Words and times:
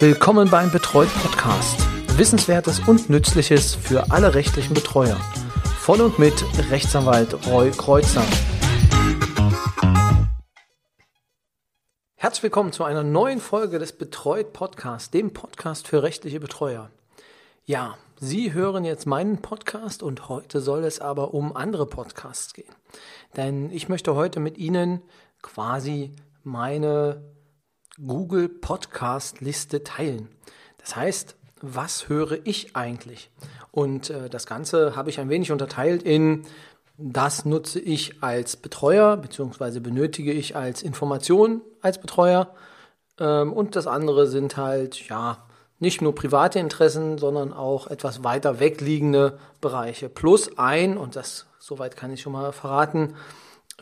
Willkommen 0.00 0.50
beim 0.50 0.72
Betreut 0.72 1.08
Podcast. 1.22 1.78
Wissenswertes 2.18 2.80
und 2.80 3.10
Nützliches 3.10 3.76
für 3.76 4.10
alle 4.10 4.34
rechtlichen 4.34 4.74
Betreuer. 4.74 5.16
Von 5.78 6.00
und 6.00 6.18
mit 6.18 6.34
Rechtsanwalt 6.68 7.46
Roy 7.46 7.70
Kreuzer. 7.70 8.24
Herzlich 12.16 12.42
willkommen 12.42 12.72
zu 12.72 12.82
einer 12.82 13.04
neuen 13.04 13.38
Folge 13.38 13.78
des 13.78 13.96
Betreut 13.96 14.52
Podcasts, 14.52 15.10
dem 15.12 15.32
Podcast 15.32 15.86
für 15.86 16.02
rechtliche 16.02 16.40
Betreuer. 16.40 16.90
Ja, 17.64 17.96
Sie 18.18 18.52
hören 18.52 18.84
jetzt 18.84 19.06
meinen 19.06 19.42
Podcast 19.42 20.02
und 20.02 20.28
heute 20.28 20.60
soll 20.60 20.82
es 20.82 20.98
aber 20.98 21.34
um 21.34 21.54
andere 21.54 21.86
Podcasts 21.86 22.52
gehen. 22.52 22.74
Denn 23.36 23.70
ich 23.70 23.88
möchte 23.88 24.16
heute 24.16 24.40
mit 24.40 24.58
Ihnen 24.58 25.02
quasi 25.40 26.16
meine 26.42 27.22
Google 27.98 28.48
Podcast 28.48 29.40
Liste 29.40 29.84
teilen. 29.84 30.28
Das 30.78 30.96
heißt, 30.96 31.36
was 31.60 32.08
höre 32.08 32.38
ich 32.44 32.76
eigentlich? 32.76 33.30
Und 33.70 34.10
äh, 34.10 34.28
das 34.28 34.46
Ganze 34.46 34.96
habe 34.96 35.10
ich 35.10 35.20
ein 35.20 35.28
wenig 35.28 35.52
unterteilt 35.52 36.02
in 36.02 36.44
das 36.96 37.44
nutze 37.44 37.80
ich 37.80 38.22
als 38.22 38.56
Betreuer 38.56 39.16
beziehungsweise 39.16 39.80
benötige 39.80 40.32
ich 40.32 40.54
als 40.54 40.82
Information 40.82 41.60
als 41.80 42.00
Betreuer. 42.00 42.54
Ähm, 43.18 43.52
und 43.52 43.76
das 43.76 43.86
andere 43.86 44.28
sind 44.28 44.56
halt, 44.56 45.08
ja, 45.08 45.38
nicht 45.80 46.00
nur 46.00 46.14
private 46.14 46.60
Interessen, 46.60 47.18
sondern 47.18 47.52
auch 47.52 47.88
etwas 47.88 48.22
weiter 48.22 48.60
wegliegende 48.60 49.38
Bereiche. 49.60 50.08
Plus 50.08 50.56
ein, 50.56 50.96
und 50.96 51.16
das 51.16 51.46
soweit 51.58 51.96
kann 51.96 52.12
ich 52.12 52.22
schon 52.22 52.32
mal 52.32 52.52
verraten, 52.52 53.14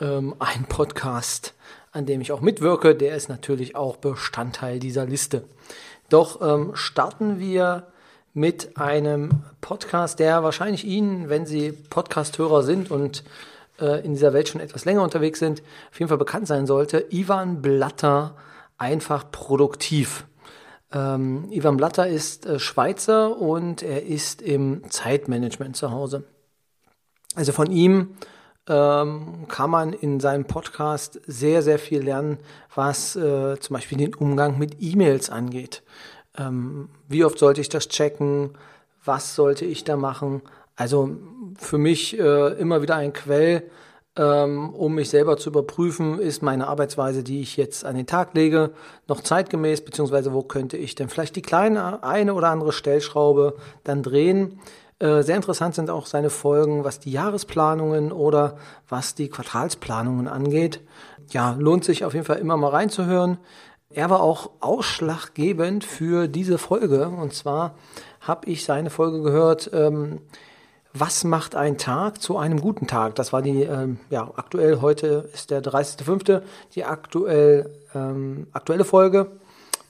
ähm, 0.00 0.34
ein 0.38 0.64
Podcast, 0.64 1.54
an 1.92 2.06
dem 2.06 2.20
ich 2.20 2.32
auch 2.32 2.40
mitwirke, 2.40 2.94
der 2.94 3.16
ist 3.16 3.28
natürlich 3.28 3.76
auch 3.76 3.96
Bestandteil 3.96 4.78
dieser 4.78 5.06
Liste. 5.06 5.44
Doch 6.08 6.40
ähm, 6.42 6.72
starten 6.74 7.38
wir 7.38 7.86
mit 8.34 8.76
einem 8.78 9.44
Podcast, 9.60 10.18
der 10.18 10.42
wahrscheinlich 10.42 10.84
Ihnen, 10.84 11.28
wenn 11.28 11.46
Sie 11.46 11.72
Podcast-Hörer 11.72 12.62
sind 12.62 12.90
und 12.90 13.24
äh, 13.78 14.04
in 14.04 14.12
dieser 14.12 14.32
Welt 14.32 14.48
schon 14.48 14.60
etwas 14.60 14.84
länger 14.84 15.02
unterwegs 15.02 15.38
sind, 15.38 15.62
auf 15.90 15.98
jeden 15.98 16.08
Fall 16.08 16.18
bekannt 16.18 16.46
sein 16.46 16.66
sollte. 16.66 17.06
Ivan 17.10 17.60
Blatter, 17.60 18.36
einfach 18.78 19.30
produktiv. 19.30 20.24
Ähm, 20.92 21.48
Ivan 21.50 21.76
Blatter 21.76 22.08
ist 22.08 22.46
äh, 22.46 22.58
Schweizer 22.58 23.36
und 23.38 23.82
er 23.82 24.04
ist 24.04 24.42
im 24.42 24.82
Zeitmanagement 24.90 25.76
zu 25.76 25.90
Hause. 25.90 26.24
Also 27.34 27.52
von 27.52 27.70
ihm 27.70 28.16
ähm, 28.68 29.46
kann 29.48 29.70
man 29.70 29.92
in 29.92 30.20
seinem 30.20 30.44
Podcast 30.44 31.20
sehr, 31.26 31.62
sehr 31.62 31.78
viel 31.78 32.02
lernen, 32.02 32.38
was 32.74 33.16
äh, 33.16 33.58
zum 33.58 33.74
Beispiel 33.74 33.98
den 33.98 34.14
Umgang 34.14 34.58
mit 34.58 34.76
E-Mails 34.80 35.30
angeht. 35.30 35.82
Ähm, 36.38 36.88
wie 37.08 37.24
oft 37.24 37.38
sollte 37.38 37.60
ich 37.60 37.68
das 37.68 37.88
checken? 37.88 38.50
Was 39.04 39.34
sollte 39.34 39.64
ich 39.64 39.84
da 39.84 39.96
machen? 39.96 40.42
Also 40.76 41.16
für 41.58 41.78
mich 41.78 42.18
äh, 42.18 42.52
immer 42.58 42.82
wieder 42.82 42.96
ein 42.96 43.12
Quell, 43.12 43.64
ähm, 44.14 44.74
um 44.74 44.94
mich 44.94 45.08
selber 45.10 45.38
zu 45.38 45.50
überprüfen, 45.50 46.18
ist 46.18 46.42
meine 46.42 46.68
Arbeitsweise, 46.68 47.22
die 47.22 47.40
ich 47.40 47.56
jetzt 47.56 47.84
an 47.84 47.96
den 47.96 48.06
Tag 48.06 48.34
lege, 48.34 48.70
noch 49.08 49.22
zeitgemäß, 49.22 49.84
beziehungsweise 49.84 50.32
wo 50.32 50.42
könnte 50.42 50.76
ich 50.76 50.94
denn 50.94 51.08
vielleicht 51.08 51.34
die 51.34 51.42
kleine 51.42 52.02
eine 52.04 52.34
oder 52.34 52.50
andere 52.50 52.72
Stellschraube 52.72 53.56
dann 53.84 54.02
drehen. 54.02 54.60
Äh, 55.02 55.24
sehr 55.24 55.34
interessant 55.34 55.74
sind 55.74 55.90
auch 55.90 56.06
seine 56.06 56.30
Folgen, 56.30 56.84
was 56.84 57.00
die 57.00 57.10
Jahresplanungen 57.10 58.12
oder 58.12 58.56
was 58.88 59.16
die 59.16 59.28
Quartalsplanungen 59.28 60.28
angeht. 60.28 60.80
Ja, 61.30 61.56
lohnt 61.58 61.84
sich 61.84 62.04
auf 62.04 62.14
jeden 62.14 62.24
Fall 62.24 62.38
immer 62.38 62.56
mal 62.56 62.68
reinzuhören. 62.70 63.38
Er 63.90 64.10
war 64.10 64.22
auch 64.22 64.50
ausschlaggebend 64.60 65.82
für 65.82 66.28
diese 66.28 66.56
Folge. 66.56 67.08
Und 67.08 67.34
zwar 67.34 67.74
habe 68.20 68.48
ich 68.48 68.64
seine 68.64 68.90
Folge 68.90 69.22
gehört, 69.22 69.70
ähm, 69.74 70.20
was 70.94 71.24
macht 71.24 71.56
ein 71.56 71.78
Tag 71.78 72.22
zu 72.22 72.38
einem 72.38 72.60
guten 72.60 72.86
Tag? 72.86 73.16
Das 73.16 73.32
war 73.32 73.42
die, 73.42 73.64
ähm, 73.64 73.98
ja, 74.08 74.30
aktuell, 74.36 74.80
heute 74.82 75.28
ist 75.34 75.50
der 75.50 75.62
30.05., 75.62 76.42
die 76.76 76.84
aktuell, 76.84 77.74
ähm, 77.92 78.46
aktuelle 78.52 78.84
Folge. 78.84 79.32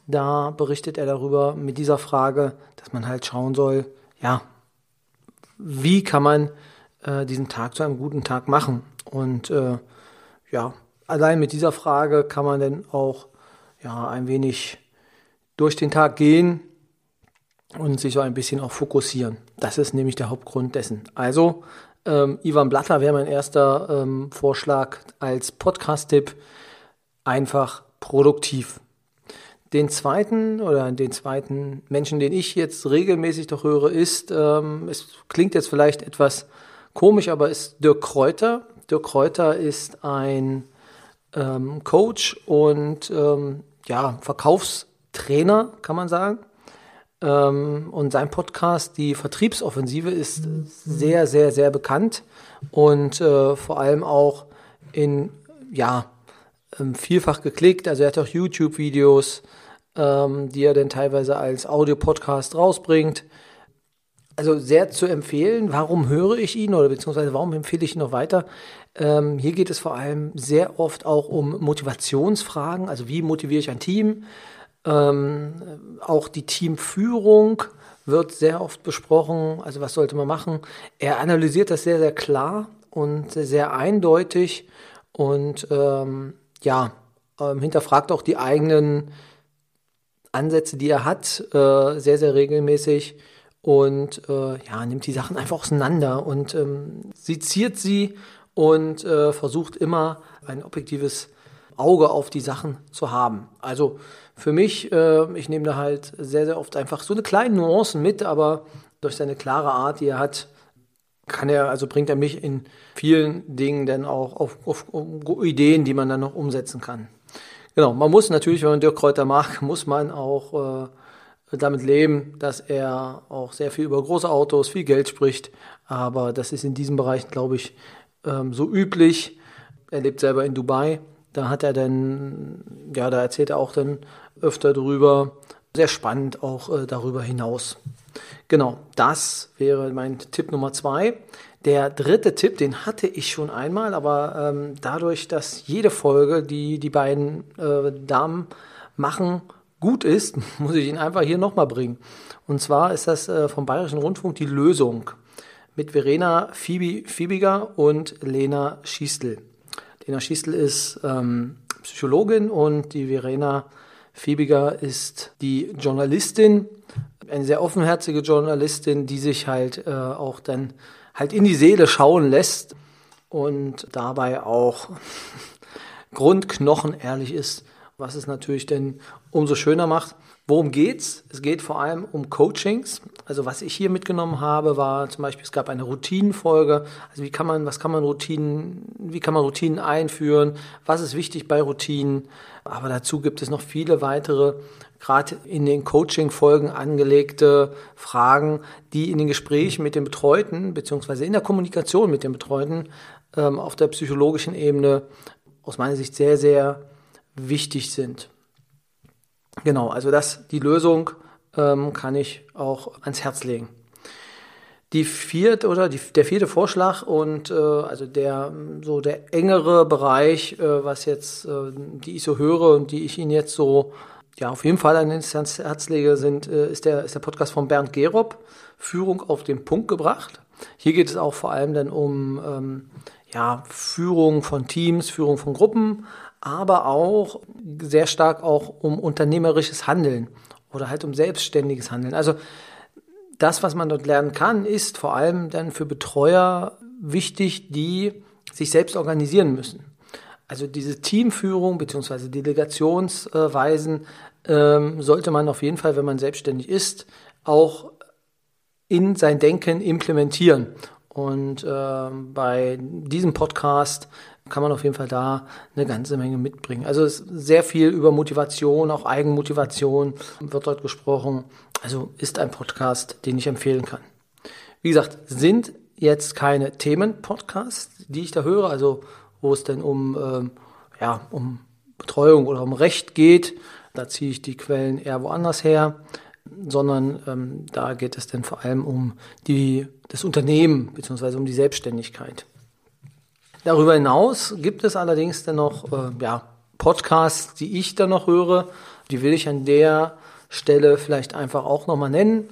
Da 0.06 0.52
berichtet 0.56 0.96
er 0.96 1.04
darüber 1.04 1.54
mit 1.54 1.76
dieser 1.76 1.98
Frage, 1.98 2.54
dass 2.76 2.94
man 2.94 3.06
halt 3.06 3.26
schauen 3.26 3.54
soll, 3.54 3.84
ja, 4.18 4.40
wie 5.64 6.04
kann 6.04 6.22
man 6.22 6.50
äh, 7.02 7.24
diesen 7.26 7.48
Tag 7.48 7.74
zu 7.74 7.82
einem 7.82 7.98
guten 7.98 8.24
Tag 8.24 8.48
machen? 8.48 8.82
Und 9.10 9.50
äh, 9.50 9.78
ja, 10.50 10.74
allein 11.06 11.38
mit 11.38 11.52
dieser 11.52 11.72
Frage 11.72 12.24
kann 12.24 12.44
man 12.44 12.60
dann 12.60 12.84
auch 12.90 13.28
ja, 13.82 14.08
ein 14.08 14.26
wenig 14.26 14.78
durch 15.56 15.76
den 15.76 15.90
Tag 15.90 16.16
gehen 16.16 16.60
und 17.78 18.00
sich 18.00 18.14
so 18.14 18.20
ein 18.20 18.34
bisschen 18.34 18.60
auch 18.60 18.72
fokussieren. 18.72 19.38
Das 19.56 19.78
ist 19.78 19.94
nämlich 19.94 20.14
der 20.14 20.30
Hauptgrund 20.30 20.74
dessen. 20.74 21.02
Also, 21.14 21.64
ähm, 22.04 22.38
Ivan 22.42 22.68
Blatter 22.68 23.00
wäre 23.00 23.12
mein 23.12 23.26
erster 23.26 24.02
ähm, 24.02 24.30
Vorschlag 24.32 24.98
als 25.20 25.52
Podcast-Tipp. 25.52 26.34
Einfach 27.24 27.82
produktiv. 28.00 28.80
Den 29.72 29.88
zweiten 29.88 30.60
oder 30.60 30.92
den 30.92 31.12
zweiten 31.12 31.82
Menschen, 31.88 32.20
den 32.20 32.32
ich 32.32 32.54
jetzt 32.54 32.88
regelmäßig 32.90 33.46
doch 33.46 33.64
höre, 33.64 33.90
ist, 33.90 34.30
ähm, 34.30 34.88
es 34.90 35.08
klingt 35.28 35.54
jetzt 35.54 35.68
vielleicht 35.68 36.02
etwas 36.02 36.46
komisch, 36.92 37.28
aber 37.28 37.48
ist 37.48 37.76
Dirk 37.78 38.02
Kräuter. 38.02 38.66
Dirk 38.90 39.04
Kräuter 39.04 39.56
ist 39.56 40.04
ein 40.04 40.64
ähm, 41.34 41.82
Coach 41.84 42.38
und 42.46 43.10
ähm, 43.10 43.64
ja, 43.86 44.18
Verkaufstrainer, 44.20 45.72
kann 45.80 45.96
man 45.96 46.08
sagen. 46.08 46.38
Ähm, 47.22 47.88
und 47.92 48.10
sein 48.10 48.30
Podcast, 48.30 48.98
die 48.98 49.14
Vertriebsoffensive, 49.14 50.10
ist 50.10 50.46
sehr, 50.66 51.26
sehr, 51.26 51.52
sehr 51.52 51.70
bekannt 51.70 52.24
und 52.70 53.20
äh, 53.20 53.56
vor 53.56 53.80
allem 53.80 54.04
auch 54.04 54.46
in, 54.92 55.30
ja, 55.72 56.10
ähm, 56.78 56.94
vielfach 56.94 57.42
geklickt. 57.42 57.88
Also 57.88 58.02
er 58.02 58.08
hat 58.08 58.18
auch 58.18 58.26
YouTube-Videos, 58.26 59.42
ähm, 59.96 60.48
die 60.48 60.64
er 60.64 60.74
dann 60.74 60.88
teilweise 60.88 61.36
als 61.36 61.66
Audio-Podcast 61.66 62.54
rausbringt. 62.54 63.24
Also 64.36 64.58
sehr 64.58 64.90
zu 64.90 65.06
empfehlen. 65.06 65.72
Warum 65.72 66.08
höre 66.08 66.38
ich 66.38 66.56
ihn 66.56 66.74
oder 66.74 66.88
beziehungsweise 66.88 67.34
warum 67.34 67.52
empfehle 67.52 67.84
ich 67.84 67.94
ihn 67.94 67.98
noch 67.98 68.12
weiter? 68.12 68.46
Ähm, 68.94 69.38
hier 69.38 69.52
geht 69.52 69.68
es 69.68 69.78
vor 69.78 69.94
allem 69.94 70.32
sehr 70.34 70.80
oft 70.80 71.04
auch 71.04 71.28
um 71.28 71.60
Motivationsfragen. 71.60 72.88
Also 72.88 73.08
wie 73.08 73.20
motiviere 73.20 73.60
ich 73.60 73.70
ein 73.70 73.78
Team? 73.78 74.24
Ähm, 74.86 75.98
auch 76.00 76.28
die 76.28 76.46
Teamführung 76.46 77.62
wird 78.06 78.32
sehr 78.32 78.60
oft 78.60 78.82
besprochen. 78.82 79.60
Also 79.62 79.80
was 79.80 79.94
sollte 79.94 80.16
man 80.16 80.26
machen? 80.26 80.60
Er 80.98 81.20
analysiert 81.20 81.70
das 81.70 81.84
sehr, 81.84 81.98
sehr 81.98 82.12
klar 82.12 82.68
und 82.90 83.32
sehr 83.32 83.74
eindeutig 83.74 84.68
und 85.12 85.66
ähm, 85.70 86.34
ja, 86.62 86.92
ähm, 87.40 87.60
hinterfragt 87.60 88.10
auch 88.12 88.22
die 88.22 88.36
eigenen 88.36 89.10
Ansätze, 90.32 90.76
die 90.76 90.90
er 90.90 91.04
hat, 91.04 91.44
äh, 91.52 91.98
sehr, 92.00 92.18
sehr 92.18 92.34
regelmäßig 92.34 93.16
und 93.60 94.28
äh, 94.28 94.64
ja, 94.64 94.84
nimmt 94.86 95.06
die 95.06 95.12
Sachen 95.12 95.36
einfach 95.36 95.60
auseinander 95.60 96.26
und 96.26 96.54
ähm, 96.54 97.12
seziert 97.14 97.76
sie 97.76 98.14
und 98.54 99.04
äh, 99.04 99.32
versucht 99.32 99.76
immer 99.76 100.22
ein 100.44 100.64
objektives 100.64 101.28
Auge 101.76 102.10
auf 102.10 102.30
die 102.30 102.40
Sachen 102.40 102.78
zu 102.90 103.10
haben. 103.10 103.48
Also 103.60 103.98
für 104.34 104.52
mich, 104.52 104.90
äh, 104.92 105.38
ich 105.38 105.48
nehme 105.48 105.64
da 105.64 105.76
halt 105.76 106.12
sehr, 106.18 106.46
sehr 106.46 106.58
oft 106.58 106.76
einfach 106.76 107.02
so 107.02 107.14
eine 107.14 107.22
kleine 107.22 107.56
Nuancen 107.56 108.02
mit, 108.02 108.22
aber 108.22 108.66
durch 109.00 109.16
seine 109.16 109.36
klare 109.36 109.70
Art, 109.70 110.00
die 110.00 110.08
er 110.08 110.18
hat, 110.18 110.48
kann 111.26 111.48
er, 111.48 111.68
also 111.68 111.86
bringt 111.86 112.10
er 112.10 112.16
mich 112.16 112.42
in 112.42 112.64
vielen 112.94 113.56
Dingen 113.56 113.86
dann 113.86 114.04
auch 114.04 114.34
auf, 114.34 114.58
auf, 114.66 114.86
auf 114.92 115.44
Ideen, 115.44 115.84
die 115.84 115.94
man 115.94 116.08
dann 116.08 116.20
noch 116.20 116.34
umsetzen 116.34 116.80
kann. 116.80 117.08
Genau, 117.74 117.94
man 117.94 118.10
muss 118.10 118.28
natürlich, 118.28 118.62
wenn 118.62 118.70
man 118.70 118.80
Dirk 118.80 118.96
Kräuter 118.96 119.24
mag, 119.24 119.62
muss 119.62 119.86
man 119.86 120.10
auch 120.10 120.88
äh, 121.52 121.56
damit 121.56 121.82
leben, 121.82 122.34
dass 122.38 122.60
er 122.60 123.22
auch 123.28 123.52
sehr 123.52 123.70
viel 123.70 123.84
über 123.84 124.02
große 124.02 124.28
Autos, 124.28 124.68
viel 124.68 124.84
Geld 124.84 125.08
spricht. 125.08 125.50
Aber 125.86 126.32
das 126.32 126.52
ist 126.52 126.64
in 126.64 126.74
diesem 126.74 126.96
Bereich, 126.96 127.28
glaube 127.28 127.56
ich, 127.56 127.74
ähm, 128.24 128.54
so 128.54 128.70
üblich. 128.70 129.38
Er 129.90 130.00
lebt 130.00 130.20
selber 130.20 130.44
in 130.44 130.54
Dubai. 130.54 131.00
Da 131.32 131.48
hat 131.48 131.62
er 131.62 131.72
dann, 131.72 132.64
ja, 132.94 133.10
da 133.10 133.22
erzählt 133.22 133.50
er 133.50 133.56
auch 133.56 133.72
dann 133.72 133.98
öfter 134.40 134.72
drüber. 134.72 135.36
Sehr 135.74 135.88
spannend 135.88 136.42
auch 136.42 136.82
äh, 136.82 136.86
darüber 136.86 137.22
hinaus. 137.22 137.78
Genau, 138.48 138.78
das 138.96 139.50
wäre 139.56 139.90
mein 139.92 140.18
Tipp 140.18 140.52
Nummer 140.52 140.72
zwei. 140.72 141.16
Der 141.64 141.90
dritte 141.90 142.34
Tipp, 142.34 142.58
den 142.58 142.86
hatte 142.86 143.06
ich 143.06 143.30
schon 143.30 143.48
einmal, 143.48 143.94
aber 143.94 144.52
ähm, 144.52 144.74
dadurch, 144.80 145.28
dass 145.28 145.66
jede 145.66 145.90
Folge, 145.90 146.42
die 146.42 146.80
die 146.80 146.90
beiden 146.90 147.44
äh, 147.56 147.92
Damen 148.04 148.48
machen, 148.96 149.42
gut 149.78 150.02
ist, 150.02 150.36
muss 150.58 150.74
ich 150.74 150.88
ihn 150.88 150.98
einfach 150.98 151.22
hier 151.22 151.38
nochmal 151.38 151.66
bringen. 151.66 151.98
Und 152.48 152.60
zwar 152.60 152.92
ist 152.92 153.06
das 153.06 153.28
äh, 153.28 153.48
vom 153.48 153.66
Bayerischen 153.66 153.98
Rundfunk 153.98 154.34
die 154.36 154.46
Lösung 154.46 155.10
mit 155.76 155.92
Verena 155.92 156.48
Fiebiger 156.52 157.78
und 157.78 158.16
Lena 158.22 158.78
Schiestel. 158.82 159.38
Lena 160.06 160.20
Schiestel 160.20 160.54
ist 160.54 161.00
ähm, 161.04 161.56
Psychologin 161.82 162.50
und 162.50 162.92
die 162.92 163.06
Verena 163.06 163.66
Fiebiger 164.12 164.82
ist 164.82 165.32
die 165.40 165.72
Journalistin, 165.78 166.68
eine 167.30 167.44
sehr 167.44 167.62
offenherzige 167.62 168.20
Journalistin, 168.20 169.06
die 169.06 169.18
sich 169.18 169.46
halt 169.46 169.86
äh, 169.86 169.90
auch 169.90 170.40
dann 170.40 170.74
halt 171.14 171.32
in 171.32 171.44
die 171.44 171.54
Seele 171.54 171.86
schauen 171.86 172.30
lässt 172.30 172.74
und 173.28 173.86
dabei 173.92 174.42
auch 174.42 174.90
Grundknochen 176.14 176.94
ehrlich 176.94 177.32
ist, 177.32 177.64
was 177.98 178.14
es 178.14 178.26
natürlich 178.26 178.66
denn 178.66 179.00
umso 179.30 179.54
schöner 179.54 179.86
macht. 179.86 180.14
Worum 180.48 180.72
geht's? 180.72 181.22
Es 181.28 181.40
geht 181.40 181.62
vor 181.62 181.80
allem 181.80 182.04
um 182.10 182.28
Coachings. 182.28 183.00
Also 183.24 183.46
was 183.46 183.62
ich 183.62 183.74
hier 183.74 183.88
mitgenommen 183.88 184.40
habe, 184.40 184.76
war 184.76 185.08
zum 185.08 185.22
Beispiel, 185.22 185.44
es 185.44 185.52
gab 185.52 185.68
eine 185.68 185.84
Routinenfolge. 185.84 186.84
Also 187.10 187.22
wie 187.22 187.30
kann 187.30 187.46
man, 187.46 187.64
was 187.64 187.78
kann 187.78 187.92
man 187.92 188.02
Routinen, 188.02 188.84
wie 188.98 189.20
kann 189.20 189.34
man 189.34 189.44
Routinen 189.44 189.78
einführen? 189.78 190.56
Was 190.84 191.00
ist 191.00 191.14
wichtig 191.14 191.46
bei 191.46 191.62
Routinen? 191.62 192.28
Aber 192.64 192.88
dazu 192.88 193.20
gibt 193.20 193.40
es 193.40 193.50
noch 193.50 193.60
viele 193.60 194.02
weitere, 194.02 194.54
gerade 195.02 195.36
in 195.44 195.66
den 195.66 195.82
Coaching-Folgen 195.82 196.70
angelegte 196.70 197.74
Fragen, 197.96 198.60
die 198.92 199.10
in 199.10 199.18
den 199.18 199.26
Gesprächen 199.26 199.82
mit 199.82 199.96
den 199.96 200.04
Betreuten, 200.04 200.74
beziehungsweise 200.74 201.24
in 201.24 201.32
der 201.32 201.42
Kommunikation 201.42 202.08
mit 202.08 202.22
den 202.22 202.30
Betreuten 202.30 202.88
ähm, 203.36 203.58
auf 203.58 203.74
der 203.74 203.88
psychologischen 203.88 204.54
Ebene 204.54 205.02
aus 205.62 205.76
meiner 205.76 205.96
Sicht 205.96 206.14
sehr, 206.14 206.36
sehr 206.36 206.82
wichtig 207.34 207.90
sind. 207.90 208.30
Genau, 209.64 209.88
also 209.88 210.12
das, 210.12 210.46
die 210.46 210.60
Lösung 210.60 211.10
ähm, 211.56 211.92
kann 211.92 212.14
ich 212.14 212.46
auch 212.54 213.02
ans 213.02 213.24
Herz 213.24 213.42
legen. 213.42 213.68
Die 214.92 215.04
vierte 215.04 215.66
oder 215.66 215.88
die, 215.88 215.98
der 216.14 216.24
vierte 216.24 216.46
Vorschlag 216.46 217.02
und 217.02 217.50
äh, 217.50 217.54
also 217.54 218.06
der 218.06 218.52
so 218.82 219.00
der 219.00 219.34
engere 219.34 219.84
Bereich, 219.84 220.60
äh, 220.60 220.84
was 220.84 221.06
jetzt 221.06 221.46
äh, 221.46 221.72
die 221.74 222.16
ich 222.16 222.22
so 222.22 222.38
höre 222.38 222.76
und 222.76 222.92
die 222.92 223.04
ich 223.04 223.18
Ihnen 223.18 223.30
jetzt 223.30 223.54
so 223.54 223.92
ja 224.38 224.50
auf 224.50 224.64
jeden 224.64 224.78
Fall 224.78 224.96
an 224.96 225.10
ins 225.10 225.34
Herz 225.34 225.88
lege, 225.88 226.16
sind 226.16 226.48
äh, 226.48 226.70
ist 226.70 226.84
der 226.84 227.04
ist 227.04 227.14
der 227.14 227.20
Podcast 227.20 227.52
von 227.52 227.68
Bernd 227.68 227.92
Gerob 227.92 228.44
Führung 228.78 229.22
auf 229.28 229.44
den 229.44 229.64
Punkt 229.64 229.88
gebracht. 229.88 230.40
Hier 230.76 230.92
geht 230.92 231.08
es 231.08 231.16
auch 231.16 231.34
vor 231.34 231.52
allem 231.52 231.74
dann 231.74 231.88
um 231.88 232.40
ähm, 232.44 232.90
ja, 233.32 233.62
Führung 233.68 234.42
von 234.42 234.66
Teams, 234.66 235.08
Führung 235.08 235.38
von 235.38 235.54
Gruppen, 235.54 236.06
aber 236.40 236.86
auch 236.86 237.40
sehr 237.80 238.06
stark 238.06 238.42
auch 238.42 238.68
um 238.80 238.98
unternehmerisches 238.98 239.86
Handeln 239.86 240.28
oder 240.72 240.90
halt 240.90 241.04
um 241.04 241.14
selbstständiges 241.14 241.90
Handeln. 241.90 242.14
Also 242.14 242.34
das, 243.38 243.62
was 243.62 243.74
man 243.74 243.88
dort 243.88 244.06
lernen 244.06 244.32
kann, 244.32 244.66
ist 244.66 244.98
vor 244.98 245.16
allem 245.16 245.50
dann 245.50 245.72
für 245.72 245.86
Betreuer 245.86 246.78
wichtig, 247.00 247.70
die 247.70 248.22
sich 248.52 248.70
selbst 248.70 248.96
organisieren 248.96 249.54
müssen. 249.54 249.84
Also 250.52 250.66
diese 250.66 251.00
Teamführung 251.00 251.78
bzw. 251.78 252.28
Delegationsweisen 252.28 254.06
ähm, 254.46 255.00
sollte 255.00 255.30
man 255.30 255.48
auf 255.48 255.62
jeden 255.62 255.78
Fall, 255.78 255.96
wenn 255.96 256.04
man 256.04 256.18
selbstständig 256.18 256.68
ist, 256.68 257.06
auch 257.42 257.92
in 258.86 259.16
sein 259.16 259.38
Denken 259.38 259.80
implementieren. 259.80 260.66
Und 261.08 261.64
äh, 261.64 262.10
bei 262.34 262.78
diesem 262.78 263.32
Podcast 263.32 264.08
kann 264.50 264.62
man 264.62 264.72
auf 264.72 264.84
jeden 264.84 264.94
Fall 264.94 265.08
da 265.08 265.46
eine 265.74 265.86
ganze 265.86 266.18
Menge 266.18 266.36
mitbringen. 266.36 266.84
Also 266.84 267.02
es 267.02 267.20
ist 267.20 267.28
sehr 267.30 267.62
viel 267.64 267.88
über 267.88 268.12
Motivation, 268.12 268.90
auch 268.90 269.06
Eigenmotivation 269.06 270.12
wird 270.40 270.66
dort 270.66 270.82
gesprochen. 270.82 271.44
Also 271.82 272.10
ist 272.18 272.38
ein 272.38 272.50
Podcast, 272.50 273.24
den 273.24 273.38
ich 273.38 273.46
empfehlen 273.46 273.86
kann. 273.86 274.00
Wie 274.82 274.90
gesagt, 274.90 275.16
sind 275.24 275.72
jetzt 275.96 276.36
keine 276.36 276.72
Themen-Podcasts, 276.72 278.04
die 278.08 278.20
ich 278.20 278.32
da 278.32 278.42
höre, 278.42 278.68
also 278.68 279.02
wo 279.42 279.52
es 279.52 279.64
denn 279.64 279.82
um, 279.82 280.16
äh, 280.16 281.02
ja, 281.02 281.20
um 281.30 281.60
Betreuung 281.98 282.46
oder 282.46 282.62
um 282.62 282.72
Recht 282.72 283.14
geht. 283.14 283.58
Da 283.92 284.08
ziehe 284.08 284.30
ich 284.30 284.40
die 284.40 284.56
Quellen 284.56 284.98
eher 284.98 285.22
woanders 285.22 285.62
her 285.64 285.96
sondern 286.66 287.22
ähm, 287.26 287.66
da 287.72 287.94
geht 287.94 288.16
es 288.16 288.26
dann 288.26 288.44
vor 288.44 288.64
allem 288.64 288.84
um 288.84 289.14
die, 289.46 289.86
das 290.08 290.24
Unternehmen 290.24 290.92
bzw. 290.92 291.36
um 291.36 291.46
die 291.46 291.52
Selbstständigkeit. 291.52 292.46
Darüber 293.64 293.94
hinaus 293.94 294.54
gibt 294.58 294.84
es 294.84 294.96
allerdings 294.96 295.44
dann 295.44 295.56
noch 295.56 295.92
äh, 295.92 296.10
ja, 296.20 296.42
Podcasts, 296.78 297.54
die 297.54 297.78
ich 297.78 297.94
dann 297.94 298.10
noch 298.10 298.26
höre. 298.26 298.68
Die 299.10 299.22
will 299.22 299.32
ich 299.32 299.48
an 299.48 299.64
der 299.64 300.16
Stelle 300.48 300.98
vielleicht 300.98 301.34
einfach 301.34 301.64
auch 301.64 301.86
nochmal 301.86 302.10
nennen, 302.10 302.48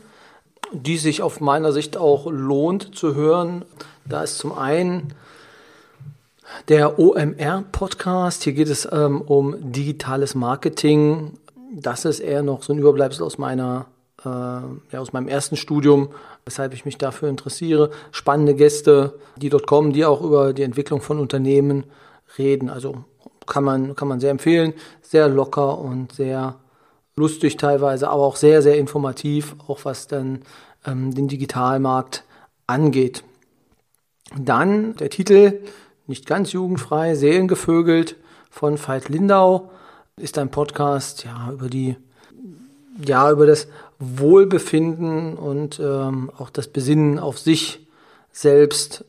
die 0.72 0.98
sich 0.98 1.22
auf 1.22 1.40
meiner 1.40 1.72
Sicht 1.72 1.96
auch 1.96 2.30
lohnt 2.30 2.94
zu 2.94 3.14
hören. 3.14 3.64
Da 4.06 4.22
ist 4.22 4.38
zum 4.38 4.56
einen 4.56 5.14
der 6.68 6.98
OMR-Podcast. 6.98 8.44
Hier 8.44 8.52
geht 8.52 8.68
es 8.68 8.88
ähm, 8.90 9.20
um 9.20 9.56
digitales 9.72 10.34
Marketing 10.34 11.38
das 11.72 12.04
ist 12.04 12.20
eher 12.20 12.42
noch 12.42 12.62
so 12.62 12.72
ein 12.72 12.78
Überbleibsel 12.78 13.24
aus 13.24 13.38
meiner, 13.38 13.86
äh, 14.24 14.28
ja, 14.28 14.98
aus 15.00 15.12
meinem 15.12 15.28
ersten 15.28 15.56
Studium, 15.56 16.10
weshalb 16.44 16.74
ich 16.74 16.84
mich 16.84 16.98
dafür 16.98 17.28
interessiere. 17.28 17.90
Spannende 18.10 18.54
Gäste, 18.54 19.18
die 19.36 19.48
dort 19.48 19.66
kommen, 19.66 19.92
die 19.92 20.04
auch 20.04 20.20
über 20.22 20.52
die 20.52 20.62
Entwicklung 20.62 21.00
von 21.00 21.18
Unternehmen 21.18 21.84
reden. 22.38 22.70
Also 22.70 23.04
kann 23.46 23.64
man, 23.64 23.94
kann 23.94 24.08
man 24.08 24.20
sehr 24.20 24.30
empfehlen. 24.30 24.74
Sehr 25.02 25.28
locker 25.28 25.78
und 25.78 26.12
sehr 26.12 26.56
lustig 27.16 27.56
teilweise, 27.56 28.08
aber 28.08 28.22
auch 28.22 28.36
sehr, 28.36 28.62
sehr 28.62 28.78
informativ, 28.78 29.56
auch 29.66 29.84
was 29.84 30.06
dann 30.06 30.42
ähm, 30.86 31.14
den 31.14 31.28
Digitalmarkt 31.28 32.24
angeht. 32.66 33.24
Dann 34.38 34.96
der 34.96 35.10
Titel, 35.10 35.60
nicht 36.10 36.26
ganz 36.26 36.52
jugendfrei, 36.52 37.14
Seelengevögelt 37.14 38.16
von 38.50 38.76
Veit 38.84 39.08
Lindau 39.08 39.70
ist 40.16 40.38
ein 40.38 40.50
Podcast 40.50 41.24
ja 41.24 41.52
über 41.52 41.68
die 41.68 41.96
ja 43.06 43.30
über 43.30 43.46
das 43.46 43.68
Wohlbefinden 44.00 45.36
und 45.36 45.78
ähm, 45.78 46.32
auch 46.36 46.50
das 46.50 46.66
Besinnen 46.66 47.20
auf 47.20 47.38
sich 47.38 47.86
selbst 48.32 49.04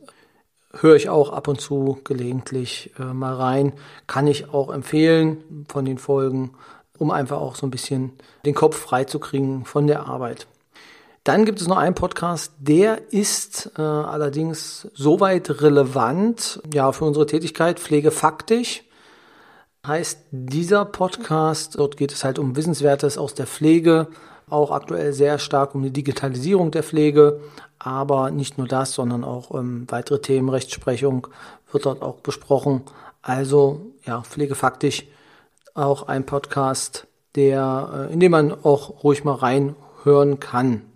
höre 0.74 0.96
ich 0.96 1.10
auch 1.10 1.32
ab 1.32 1.48
und 1.48 1.60
zu 1.60 2.00
gelegentlich 2.04 2.92
äh, 3.00 3.14
mal 3.14 3.34
rein. 3.34 3.74
Kann 4.06 4.28
ich 4.28 4.54
auch 4.54 4.72
empfehlen 4.72 5.66
von 5.70 5.86
den 5.86 5.98
Folgen, 5.98 6.52
um 7.00 7.10
einfach 7.10 7.38
auch 7.38 7.56
so 7.56 7.66
ein 7.66 7.72
bisschen 7.72 8.14
den 8.46 8.54
Kopf 8.54 8.78
freizukriegen 8.78 9.66
von 9.66 9.88
der 9.88 10.06
Arbeit. 10.06 10.46
Dann 11.24 11.46
gibt 11.46 11.62
es 11.62 11.68
noch 11.68 11.78
einen 11.78 11.94
Podcast, 11.94 12.54
der 12.60 13.12
ist 13.14 13.72
äh, 13.78 13.82
allerdings 13.82 14.88
soweit 14.94 15.62
relevant, 15.62 16.60
ja, 16.74 16.92
für 16.92 17.06
unsere 17.06 17.28
Tätigkeit, 17.28 17.80
pflegefaktisch 17.80 18.84
heißt 19.86 20.26
dieser 20.32 20.86
Podcast. 20.86 21.78
Dort 21.78 21.98
geht 21.98 22.12
es 22.12 22.24
halt 22.24 22.40
um 22.40 22.56
Wissenswertes 22.56 23.18
aus 23.18 23.34
der 23.34 23.48
Pflege, 23.48 24.08
auch 24.50 24.72
aktuell 24.72 25.14
sehr 25.14 25.40
stark 25.40 25.76
um 25.76 25.82
die 25.82 25.94
Digitalisierung 25.94 26.72
der 26.72 26.84
Pflege, 26.84 27.40
aber 27.80 28.32
nicht 28.32 28.58
nur 28.58 28.68
das, 28.68 28.94
sondern 28.94 29.24
auch 29.24 29.54
ähm, 29.56 29.86
weitere 29.90 30.22
Themen, 30.22 30.50
Rechtsprechung 30.50 31.28
wird 31.72 31.86
dort 31.86 32.02
auch 32.02 32.18
besprochen. 32.18 32.82
Also 33.22 33.94
ja, 34.06 34.22
pflegefaktisch 34.22 35.06
auch 35.74 36.08
ein 36.08 36.26
Podcast, 36.26 37.08
der, 37.36 38.08
äh, 38.10 38.14
in 38.14 38.20
dem 38.20 38.32
man 38.32 38.52
auch 38.52 39.04
ruhig 39.04 39.24
mal 39.24 39.36
reinhören 39.36 40.40
kann. 40.40 40.91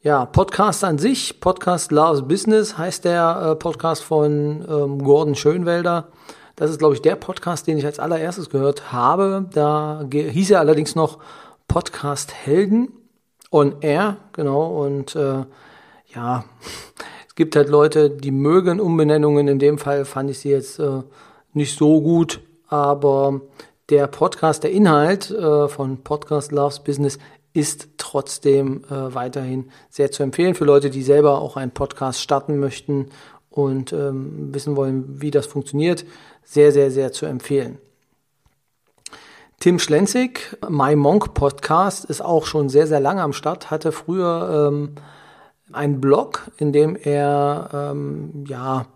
Ja, 0.00 0.26
Podcast 0.26 0.84
an 0.84 0.96
sich, 0.98 1.40
Podcast 1.40 1.90
Loves 1.90 2.22
Business 2.22 2.78
heißt 2.78 3.04
der 3.04 3.50
äh, 3.50 3.56
Podcast 3.56 4.04
von 4.04 4.64
ähm, 4.70 5.02
Gordon 5.02 5.34
Schönwelder. 5.34 6.06
Das 6.54 6.70
ist, 6.70 6.78
glaube 6.78 6.94
ich, 6.94 7.02
der 7.02 7.16
Podcast, 7.16 7.66
den 7.66 7.78
ich 7.78 7.84
als 7.84 7.98
allererstes 7.98 8.48
gehört 8.48 8.92
habe. 8.92 9.46
Da 9.52 10.04
hieß 10.08 10.52
er 10.52 10.60
allerdings 10.60 10.94
noch 10.94 11.18
Podcast 11.66 12.32
Helden 12.32 12.92
on 13.50 13.74
Air, 13.80 14.18
genau. 14.34 14.84
Und 14.84 15.16
äh, 15.16 15.44
ja, 16.14 16.44
es 17.26 17.34
gibt 17.34 17.56
halt 17.56 17.68
Leute, 17.68 18.08
die 18.08 18.30
mögen 18.30 18.78
Umbenennungen. 18.78 19.48
In 19.48 19.58
dem 19.58 19.78
Fall 19.78 20.04
fand 20.04 20.30
ich 20.30 20.38
sie 20.38 20.50
jetzt 20.50 20.78
äh, 20.78 21.02
nicht 21.54 21.76
so 21.76 22.00
gut, 22.00 22.40
aber 22.68 23.40
der 23.90 24.06
Podcast, 24.06 24.62
der 24.62 24.70
Inhalt 24.70 25.32
äh, 25.32 25.66
von 25.66 26.04
Podcast 26.04 26.52
Loves 26.52 26.78
Business 26.78 27.18
ist 27.52 27.88
trotzdem 27.96 28.84
äh, 28.84 29.14
weiterhin 29.14 29.70
sehr 29.90 30.10
zu 30.10 30.22
empfehlen 30.22 30.54
für 30.54 30.64
Leute, 30.64 30.90
die 30.90 31.02
selber 31.02 31.40
auch 31.40 31.56
einen 31.56 31.72
Podcast 31.72 32.20
starten 32.20 32.58
möchten 32.58 33.08
und 33.50 33.92
ähm, 33.92 34.54
wissen 34.54 34.76
wollen, 34.76 35.20
wie 35.20 35.30
das 35.30 35.46
funktioniert 35.46 36.04
sehr, 36.44 36.72
sehr, 36.72 36.90
sehr 36.90 37.12
zu 37.12 37.26
empfehlen. 37.26 37.78
Tim 39.60 39.80
Schlenzig, 39.80 40.56
My 40.68 40.94
Monk 40.94 41.34
Podcast, 41.34 42.04
ist 42.04 42.20
auch 42.20 42.46
schon 42.46 42.68
sehr, 42.68 42.86
sehr 42.86 43.00
lange 43.00 43.22
am 43.22 43.32
Start, 43.32 43.70
hatte 43.70 43.90
früher 43.90 44.68
ähm, 44.70 44.94
einen 45.72 46.00
Blog, 46.00 46.50
in 46.58 46.72
dem 46.72 46.96
er 46.96 47.68
ähm, 47.72 48.44
ja 48.46 48.86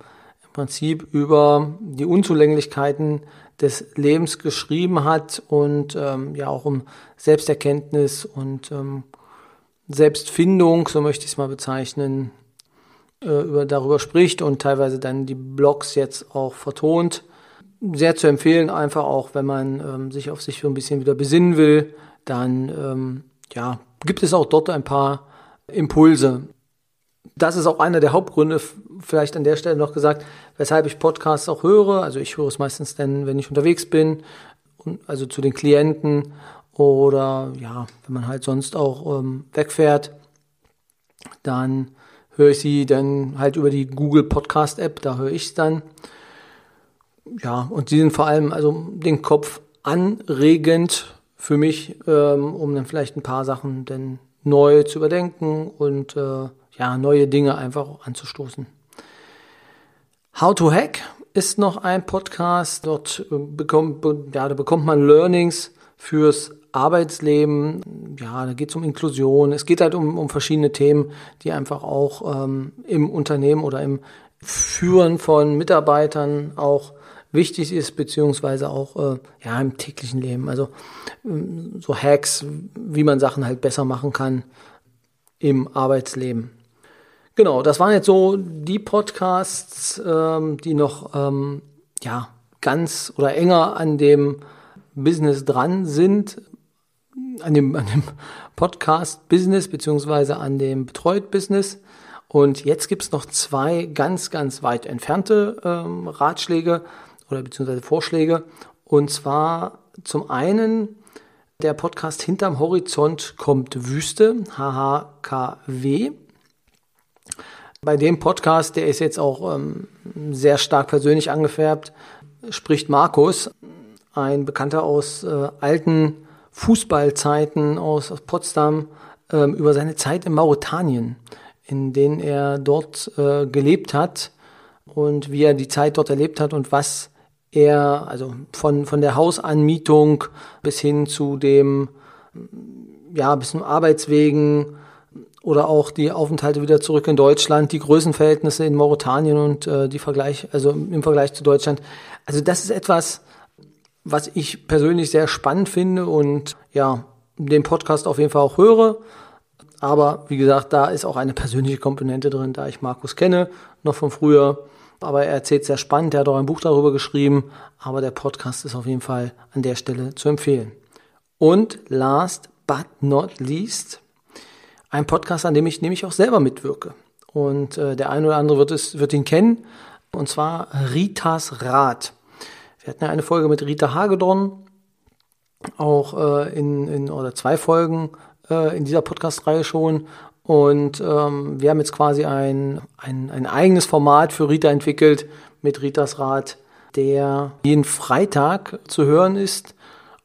im 0.45 0.53
Prinzip 0.53 1.09
über 1.13 1.75
die 1.81 2.05
Unzulänglichkeiten 2.05 3.23
des 3.61 3.87
Lebens 3.97 4.39
geschrieben 4.39 5.05
hat 5.05 5.43
und 5.49 5.97
ähm, 5.97 6.35
ja 6.35 6.49
auch 6.49 6.65
um 6.65 6.83
Selbsterkenntnis 7.17 8.25
und 8.25 8.73
ähm, 8.73 9.05
Selbstfindung, 9.89 10.89
so 10.89 11.01
möchte 11.01 11.25
ich 11.25 11.33
es 11.33 11.37
mal 11.37 11.49
bezeichnen, 11.49 12.31
äh, 13.23 13.43
über, 13.43 13.67
darüber 13.67 13.99
spricht 13.99 14.43
und 14.43 14.61
teilweise 14.61 14.99
dann 14.99 15.27
die 15.27 15.35
Blogs 15.35 15.95
jetzt 15.95 16.35
auch 16.35 16.55
vertont 16.55 17.25
sehr 17.95 18.15
zu 18.15 18.29
empfehlen, 18.29 18.71
einfach 18.71 19.05
auch, 19.05 19.31
wenn 19.33 19.45
man 19.45 19.81
ähm, 19.81 20.13
sich 20.13 20.31
auf 20.31 20.41
sich 20.41 20.61
so 20.61 20.69
ein 20.69 20.75
bisschen 20.75 21.01
wieder 21.01 21.15
besinnen 21.15 21.57
will, 21.57 21.95
dann 22.25 22.69
ähm, 22.69 23.25
ja, 23.53 23.81
gibt 24.07 24.23
es 24.23 24.33
auch 24.35 24.47
dort 24.47 24.71
ein 24.71 24.85
paar 24.85 25.27
Impulse. 25.67 26.43
Das 27.35 27.57
ist 27.57 27.67
auch 27.67 27.81
einer 27.81 28.01
der 28.01 28.13
Hauptgründe, 28.13 28.61
vielleicht 29.01 29.37
an 29.37 29.45
der 29.45 29.57
Stelle 29.57 29.77
noch 29.77 29.93
gesagt, 29.93 30.25
weshalb 30.57 30.87
ich 30.87 30.99
Podcasts 30.99 31.49
auch 31.49 31.63
höre. 31.63 32.03
Also 32.03 32.19
ich 32.19 32.37
höre 32.37 32.49
es 32.49 32.59
meistens 32.59 32.95
dann, 32.95 33.27
wenn 33.27 33.39
ich 33.39 33.49
unterwegs 33.49 33.87
bin, 33.89 34.23
also 35.07 35.27
zu 35.27 35.41
den 35.41 35.55
Klienten 35.55 36.33
oder 36.73 37.53
ja, 37.59 37.87
wenn 38.07 38.15
man 38.15 38.27
halt 38.27 38.45
sonst 38.45 38.77
auch 38.77 39.19
ähm, 39.19 39.45
wegfährt, 39.53 40.13
dann 41.43 41.91
höre 42.37 42.51
ich 42.51 42.61
sie 42.61 42.87
dann 42.87 43.39
halt 43.39 43.57
über 43.57 43.71
die 43.71 43.87
Google 43.87 44.25
Podcast 44.25 44.79
App, 44.79 45.01
da 45.03 45.17
höre 45.17 45.31
ich 45.31 45.47
es 45.47 45.55
dann. 45.55 45.83
Ja, 47.43 47.69
und 47.71 47.89
sie 47.89 47.99
sind 47.99 48.13
vor 48.13 48.27
allem 48.27 48.53
also 48.53 48.87
den 48.95 49.23
Kopf 49.23 49.61
anregend 49.83 51.15
für 51.37 51.57
mich, 51.57 51.97
ähm, 52.07 52.55
um 52.55 52.75
dann 52.75 52.87
vielleicht 52.87 53.17
ein 53.17 53.23
paar 53.23 53.45
Sachen 53.45 53.85
dann 53.85 54.19
neu 54.45 54.83
zu 54.85 54.99
überdenken 54.99 55.71
und 55.77 56.17
äh, 56.17 56.49
ja, 56.79 56.97
neue 56.99 57.29
Dinge 57.29 57.57
einfach 57.57 58.01
anzustoßen. 58.05 58.67
How 60.41 60.55
to 60.55 60.73
Hack 60.73 61.01
ist 61.35 61.59
noch 61.59 61.77
ein 61.77 62.07
Podcast. 62.07 62.87
Dort 62.87 63.27
äh, 63.31 63.37
bekommt, 63.37 64.05
ja, 64.35 64.49
da 64.49 64.55
bekommt 64.55 64.85
man 64.85 65.07
Learnings 65.07 65.73
fürs 65.97 66.53
Arbeitsleben. 66.73 68.17
Ja, 68.19 68.47
da 68.47 68.55
geht 68.55 68.71
es 68.71 68.77
um 68.77 68.83
Inklusion. 68.83 69.53
Es 69.53 69.67
geht 69.67 69.83
halt 69.83 69.95
um, 69.95 70.19
um 70.19 70.31
verschiedene 70.31 70.73
Themen, 70.73 71.13
die 71.43 71.53
einfach 71.53 71.83
auch 71.83 72.45
ähm, 72.45 72.73
im 72.87 73.11
Unternehmen 73.11 73.63
oder 73.63 73.83
im 73.83 74.01
Führen 74.41 75.19
von 75.19 75.55
Mitarbeitern 75.57 76.53
auch 76.57 76.95
wichtig 77.31 77.73
ist, 77.73 77.95
beziehungsweise 77.97 78.71
auch 78.71 78.97
äh, 78.97 79.19
ja, 79.45 79.61
im 79.61 79.77
täglichen 79.77 80.21
Leben. 80.21 80.49
Also 80.49 80.71
ähm, 81.25 81.81
so 81.81 81.95
Hacks, 81.95 82.45
wie 82.75 83.05
man 83.05 83.21
Sachen 83.21 83.45
halt 83.45 83.61
besser 83.61 83.85
machen 83.85 84.13
kann 84.13 84.45
im 85.39 85.69
Arbeitsleben. 85.77 86.51
Genau, 87.35 87.63
das 87.63 87.81
waren 87.81 87.93
jetzt 87.93 88.07
so 88.07 88.37
die 88.37 88.79
Podcasts, 88.79 90.01
ähm, 90.05 90.59
die 90.59 90.75
noch 90.75 91.15
ähm, 91.15 91.63
ja, 92.03 92.29
ganz 92.61 93.13
oder 93.17 93.35
enger 93.35 93.77
an 93.77 93.97
dem 93.97 94.41
Business 94.95 95.45
dran 95.47 95.87
sind, 95.87 96.43
an 97.41 97.55
dem, 97.55 97.75
an 97.75 97.87
dem 97.87 98.03
Podcast-Business 98.57 99.69
beziehungsweise 99.69 100.37
an 100.37 100.59
dem 100.59 100.85
Betreut-Business. 100.85 101.81
Und 102.29 102.67
jetzt 102.67 102.89
gibt's 102.89 103.13
noch 103.13 103.25
zwei 103.25 103.87
ganz, 103.87 104.31
ganz 104.31 104.63
weit 104.63 104.85
entfernte 104.85 105.57
ähm, 105.65 106.09
Ratschläge 106.09 106.83
oder 107.31 107.43
beziehungsweise 107.43 107.81
Vorschläge. 107.81 108.45
Und 108.85 109.11
zwar 109.11 109.79
zum 110.05 110.31
einen 110.31 110.97
der 111.63 111.73
Podcast 111.73 112.23
Hinterm 112.23 112.59
Horizont 112.59 113.37
kommt 113.39 113.89
Wüste, 113.89 114.45
HHKW. 114.57 116.13
Bei 117.85 117.97
dem 117.97 118.21
Podcast, 118.21 118.77
der 118.77 118.87
ist 118.87 119.01
jetzt 119.01 119.19
auch 119.19 119.57
ähm, 119.57 119.89
sehr 120.31 120.57
stark 120.59 120.89
persönlich 120.89 121.31
angefärbt, 121.31 121.93
spricht 122.51 122.89
Markus, 122.89 123.51
ein 124.15 124.45
Bekannter 124.45 124.85
aus 124.85 125.25
äh, 125.25 125.49
alten 125.61 126.17
Fußballzeiten 126.53 127.79
aus, 127.79 128.13
aus 128.13 128.21
Potsdam, 128.21 128.89
äh, 129.33 129.51
über 129.51 129.75
seine 129.75 129.97
Zeit 129.97 130.27
in 130.27 130.33
Mauretanien, 130.33 131.17
in 131.65 131.93
denen 131.93 132.21
er 132.21 132.59
dort 132.59 133.11
äh, 133.17 133.47
gelebt 133.47 133.95
hat 133.95 134.31
und 134.85 135.33
wie 135.33 135.45
er 135.45 135.55
die 135.55 135.69
Zeit 135.69 135.97
dort 135.97 136.11
erlebt 136.11 136.41
hat 136.41 136.53
und 136.53 136.71
was 136.71 137.11
er, 137.51 138.07
also 138.09 138.35
von, 138.53 138.87
von 138.87 139.01
der 139.01 139.15
Hausanmietung 139.15 140.25
bis 140.63 140.79
hin 140.79 141.07
zu 141.07 141.37
dem, 141.37 141.89
ja, 143.15 143.35
bis 143.35 143.51
zum 143.51 143.63
Arbeitswegen, 143.63 144.77
oder 145.43 145.69
auch 145.69 145.91
die 145.91 146.13
Aufenthalte 146.13 146.63
wieder 146.63 146.81
zurück 146.81 147.09
in 147.09 147.17
Deutschland, 147.17 147.73
die 147.73 147.81
Größenverhältnisse 147.81 148.65
in 148.65 148.75
Mauretanien 148.75 149.37
und 149.37 149.67
äh, 149.67 149.89
die 149.89 149.99
Vergleich, 149.99 150.49
also 150.53 150.71
im 150.71 151.03
Vergleich 151.03 151.33
zu 151.35 151.43
Deutschland. 151.43 151.83
Also 152.27 152.41
das 152.41 152.63
ist 152.63 152.71
etwas, 152.71 153.23
was 154.05 154.31
ich 154.35 154.69
persönlich 154.69 155.11
sehr 155.11 155.29
spannend 155.29 155.69
finde 155.69 156.07
und 156.07 156.57
ja, 156.73 157.05
den 157.37 157.63
Podcast 157.63 158.07
auf 158.07 158.19
jeden 158.19 158.31
Fall 158.31 158.43
auch 158.43 158.59
höre. 158.59 158.99
Aber 159.81 160.25
wie 160.29 160.37
gesagt, 160.37 160.73
da 160.73 160.87
ist 160.87 161.05
auch 161.05 161.17
eine 161.17 161.33
persönliche 161.33 161.79
Komponente 161.79 162.31
drin, 162.31 162.53
da 162.53 162.69
ich 162.69 162.83
Markus 162.83 163.17
kenne, 163.17 163.49
noch 163.83 163.97
von 163.97 164.13
früher. 164.13 164.67
Aber 165.01 165.25
er 165.25 165.33
erzählt 165.33 165.65
sehr 165.65 165.77
spannend, 165.77 166.15
er 166.15 166.21
hat 166.21 166.29
auch 166.29 166.37
ein 166.37 166.47
Buch 166.47 166.61
darüber 166.61 166.93
geschrieben. 166.93 167.51
Aber 167.79 168.01
der 168.01 168.13
Podcast 168.13 168.65
ist 168.65 168.77
auf 168.77 168.87
jeden 168.87 169.01
Fall 169.01 169.33
an 169.51 169.63
der 169.63 169.75
Stelle 169.75 170.15
zu 170.15 170.29
empfehlen. 170.29 170.71
Und 171.39 171.81
last 171.89 172.49
but 172.69 172.87
not 173.01 173.41
least, 173.41 174.02
ein 174.93 175.07
Podcast, 175.07 175.45
an 175.47 175.55
dem 175.55 175.67
ich 175.67 175.83
nämlich 175.83 176.05
auch 176.05 176.13
selber 176.13 176.39
mitwirke. 176.39 176.95
Und 177.33 177.79
äh, 177.79 177.97
der 177.97 178.11
eine 178.11 178.27
oder 178.27 178.37
andere 178.37 178.59
wird, 178.59 178.71
es, 178.71 178.99
wird 178.99 179.13
ihn 179.15 179.25
kennen. 179.25 179.65
Und 180.15 180.29
zwar 180.29 180.69
Ritas 180.95 181.63
Rat. 181.63 182.13
Wir 182.85 182.93
hatten 182.93 183.05
ja 183.05 183.11
eine 183.11 183.23
Folge 183.23 183.49
mit 183.49 183.63
Rita 183.63 183.95
Hagedorn, 183.95 184.53
auch 185.79 186.45
äh, 186.45 186.59
in, 186.59 186.89
in 186.89 187.11
oder 187.11 187.35
zwei 187.35 187.57
Folgen 187.57 188.11
äh, 188.51 188.77
in 188.77 188.85
dieser 188.85 189.01
Podcast-Reihe 189.01 189.65
schon. 189.65 190.07
Und 190.43 191.01
ähm, 191.01 191.61
wir 191.61 191.71
haben 191.71 191.79
jetzt 191.79 191.93
quasi 191.93 192.27
ein, 192.27 192.83
ein, 192.99 193.31
ein 193.31 193.47
eigenes 193.47 193.87
Format 193.87 194.33
für 194.33 194.51
Rita 194.51 194.69
entwickelt 194.69 195.27
mit 195.63 195.81
Ritas 195.81 196.19
Rat, 196.19 196.59
der 196.97 197.53
jeden 197.65 197.85
Freitag 197.85 198.79
zu 198.89 199.07
hören 199.07 199.37
ist 199.37 199.75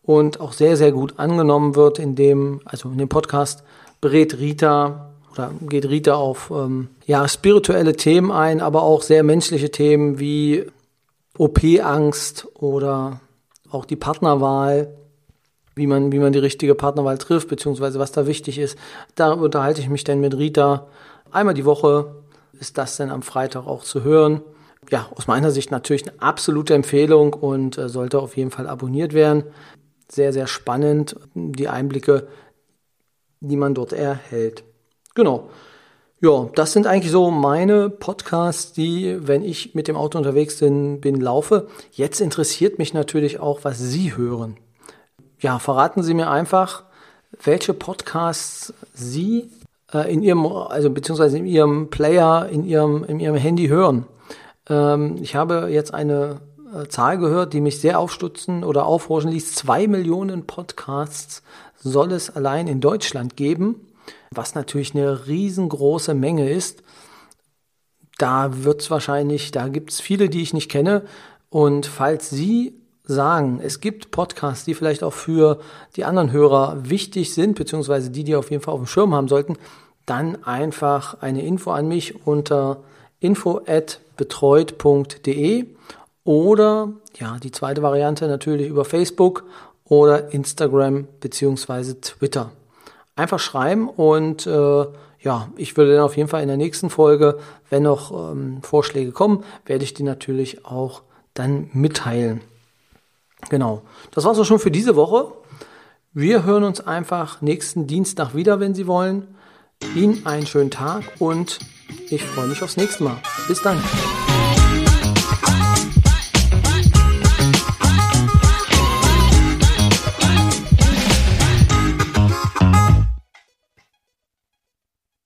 und 0.04 0.42
auch 0.42 0.52
sehr, 0.52 0.76
sehr 0.76 0.92
gut 0.92 1.20
angenommen 1.20 1.76
wird 1.76 2.00
in 2.00 2.16
dem, 2.16 2.60
also 2.66 2.90
in 2.90 2.98
dem 2.98 3.08
Podcast 3.08 3.64
berät 4.01 4.38
Rita 4.39 5.13
oder 5.34 5.51
geht 5.62 5.86
Rita 5.88 6.16
auf 6.16 6.51
ähm, 6.51 6.89
ja, 7.06 7.27
spirituelle 7.27 7.96
Themen 7.96 8.32
ein, 8.32 8.62
aber 8.62 8.84
auch 8.84 9.01
sehr 9.01 9.24
menschliche 9.24 9.72
Themen 9.72 10.20
wie 10.20 10.66
OP-Angst 11.38 12.48
oder 12.56 13.22
auch 13.70 13.86
die 13.86 13.96
Partnerwahl, 13.96 14.94
wie 15.75 15.88
man, 15.88 16.12
wie 16.12 16.20
man 16.20 16.34
die 16.34 16.39
richtige 16.39 16.75
Partnerwahl 16.75 17.18
trifft, 17.18 17.50
beziehungsweise 17.50 18.00
was 18.00 18.12
da 18.12 18.25
wichtig 18.25 18.58
ist. 18.58 18.77
Da 19.16 19.32
unterhalte 19.32 19.82
ich 19.82 19.89
mich 19.89 20.04
dann 20.04 20.20
mit 20.20 20.36
Rita. 20.36 20.88
Einmal 21.32 21.54
die 21.54 21.66
Woche 21.66 22.16
ist 22.60 22.77
das 22.77 22.98
dann 22.98 23.12
am 23.12 23.22
Freitag 23.22 23.68
auch 23.68 23.84
zu 23.84 24.04
hören. 24.04 24.42
Ja, 24.89 25.08
aus 25.16 25.27
meiner 25.27 25.51
Sicht 25.51 25.70
natürlich 25.70 26.08
eine 26.08 26.22
absolute 26.22 26.74
Empfehlung 26.74 27.34
und 27.34 27.77
äh, 27.77 27.89
sollte 27.89 28.20
auf 28.20 28.38
jeden 28.38 28.51
Fall 28.51 28.68
abonniert 28.68 29.13
werden. 29.13 29.44
Sehr, 30.10 30.32
sehr 30.32 30.48
spannend, 30.48 31.18
die 31.34 31.68
Einblicke, 31.68 32.27
die 33.39 33.58
man 33.58 33.74
dort 33.74 33.94
erhält. 33.94 34.63
Genau. 35.15 35.50
Ja, 36.20 36.50
das 36.56 36.74
sind 36.74 36.88
eigentlich 36.88 37.12
so 37.12 37.29
meine 37.29 37.89
Podcasts, 37.91 38.74
die, 38.74 39.17
wenn 39.27 39.44
ich 39.44 39.75
mit 39.75 39.88
dem 39.88 39.96
Auto 39.96 40.17
unterwegs 40.17 40.60
bin, 40.60 41.00
bin 41.00 41.22
laufe. 41.22 41.67
Jetzt 41.91 42.22
interessiert 42.22 42.79
mich 42.79 42.94
natürlich 42.94 43.39
auch, 43.39 43.60
was 43.63 43.77
Sie 43.77 44.17
hören. 44.17 44.58
Ja, 45.39 45.60
verraten 45.60 46.01
Sie 46.01 46.15
mir 46.15 46.32
einfach, 46.32 46.86
welche 47.44 47.75
Podcasts 47.75 48.74
Sie 48.94 49.51
äh, 49.94 50.12
in 50.12 50.24
Ihrem, 50.24 50.48
also 50.48 50.89
beziehungsweise 50.89 51.38
in 51.38 51.46
Ihrem 51.46 51.91
Player, 51.91 52.50
in 52.51 52.63
Ihrem, 52.63 53.03
in 53.03 53.20
Ihrem 53.20 53.36
Handy 53.36 53.67
hören. 53.67 54.08
Ähm, 54.70 55.17
ich 55.22 55.36
habe 55.36 55.67
jetzt 55.70 55.94
eine 55.94 56.41
äh, 56.74 56.88
Zahl 56.88 57.17
gehört, 57.17 57.53
die 57.53 57.62
mich 57.62 57.79
sehr 57.79 58.00
aufstutzen 58.00 58.63
oder 58.63 58.86
aufhorchen 58.86 59.32
ließ. 59.32 59.56
Zwei 59.56 59.88
Millionen 59.88 60.48
Podcasts 60.48 61.44
soll 61.78 62.12
es 62.12 62.30
allein 62.30 62.68
in 62.68 62.82
Deutschland 62.82 63.38
geben, 63.38 63.88
was 64.32 64.56
natürlich 64.56 64.94
eine 64.94 65.28
riesengroße 65.28 66.14
Menge 66.14 66.50
ist. 66.50 66.84
Da 68.18 68.64
wird 68.64 68.82
es 68.82 68.92
wahrscheinlich, 68.92 69.52
da 69.52 69.68
gibt 69.68 69.92
es 69.92 70.02
viele, 70.02 70.30
die 70.30 70.42
ich 70.42 70.54
nicht 70.54 70.70
kenne. 70.70 71.04
Und 71.50 71.86
falls 71.86 72.30
Sie 72.30 72.74
sagen, 73.04 73.60
es 73.64 73.80
gibt 73.80 74.12
Podcasts, 74.12 74.66
die 74.66 74.74
vielleicht 74.74 75.04
auch 75.04 75.14
für 75.14 75.60
die 75.96 76.04
anderen 76.04 76.32
Hörer 76.32 76.90
wichtig 76.90 77.34
sind, 77.34 77.56
beziehungsweise 77.56 78.10
die, 78.10 78.24
die 78.24 78.36
auf 78.36 78.52
jeden 78.52 78.62
Fall 78.62 78.74
auf 78.74 78.82
dem 78.82 78.88
Schirm 78.88 79.14
haben 79.14 79.28
sollten, 79.28 79.58
dann 80.06 80.44
einfach 80.44 81.22
eine 81.22 81.46
Info 81.46 81.72
an 81.72 81.88
mich 81.88 82.26
unter 82.26 82.84
info@betreut.de 83.20 85.66
oder 86.24 86.94
ja, 87.20 87.38
die 87.42 87.52
zweite 87.52 87.82
Variante 87.82 88.28
natürlich 88.28 88.68
über 88.68 88.86
Facebook 88.86 89.46
oder 89.89 90.34
Instagram 90.34 91.08
beziehungsweise 91.20 92.00
Twitter. 92.01 92.51
Einfach 93.15 93.39
schreiben 93.39 93.89
und 93.89 94.46
äh, 94.46 94.86
ja, 95.22 95.50
ich 95.58 95.75
würde 95.75 95.96
dann 95.96 96.03
auf 96.03 96.15
jeden 96.15 96.29
Fall 96.29 96.41
in 96.41 96.48
der 96.48 96.58
nächsten 96.58 96.89
Folge, 96.89 97.39
wenn 97.70 97.84
noch 97.84 98.32
ähm, 98.32 98.62
Vorschläge 98.62 99.12
kommen, 99.12 99.44
werde 99.65 99.84
ich 99.84 99.94
die 99.94 100.03
natürlich 100.03 100.65
auch 100.65 101.01
dann 101.34 101.70
mitteilen. 101.74 102.41
Genau, 103.50 103.82
das 104.12 104.25
war's 104.25 104.39
auch 104.39 104.46
schon 104.46 104.60
für 104.60 104.72
diese 104.72 104.96
Woche. 104.96 105.32
Wir 106.13 106.44
hören 106.44 106.63
uns 106.63 106.82
einfach 106.82 107.41
nächsten 107.41 107.88
Dienstag 107.88 108.36
wieder, 108.36 108.60
wenn 108.60 108.74
Sie 108.74 108.88
wollen. 108.88 109.36
Ihnen 109.96 110.25
einen 110.25 110.48
schönen 110.48 110.72
Tag 110.72 111.03
und 111.20 111.60
ich 112.10 112.24
freue 112.24 112.48
mich 112.48 112.63
aufs 112.63 112.77
nächste 112.77 113.03
Mal. 113.03 113.17
Bis 113.48 113.62
dann. 113.62 113.77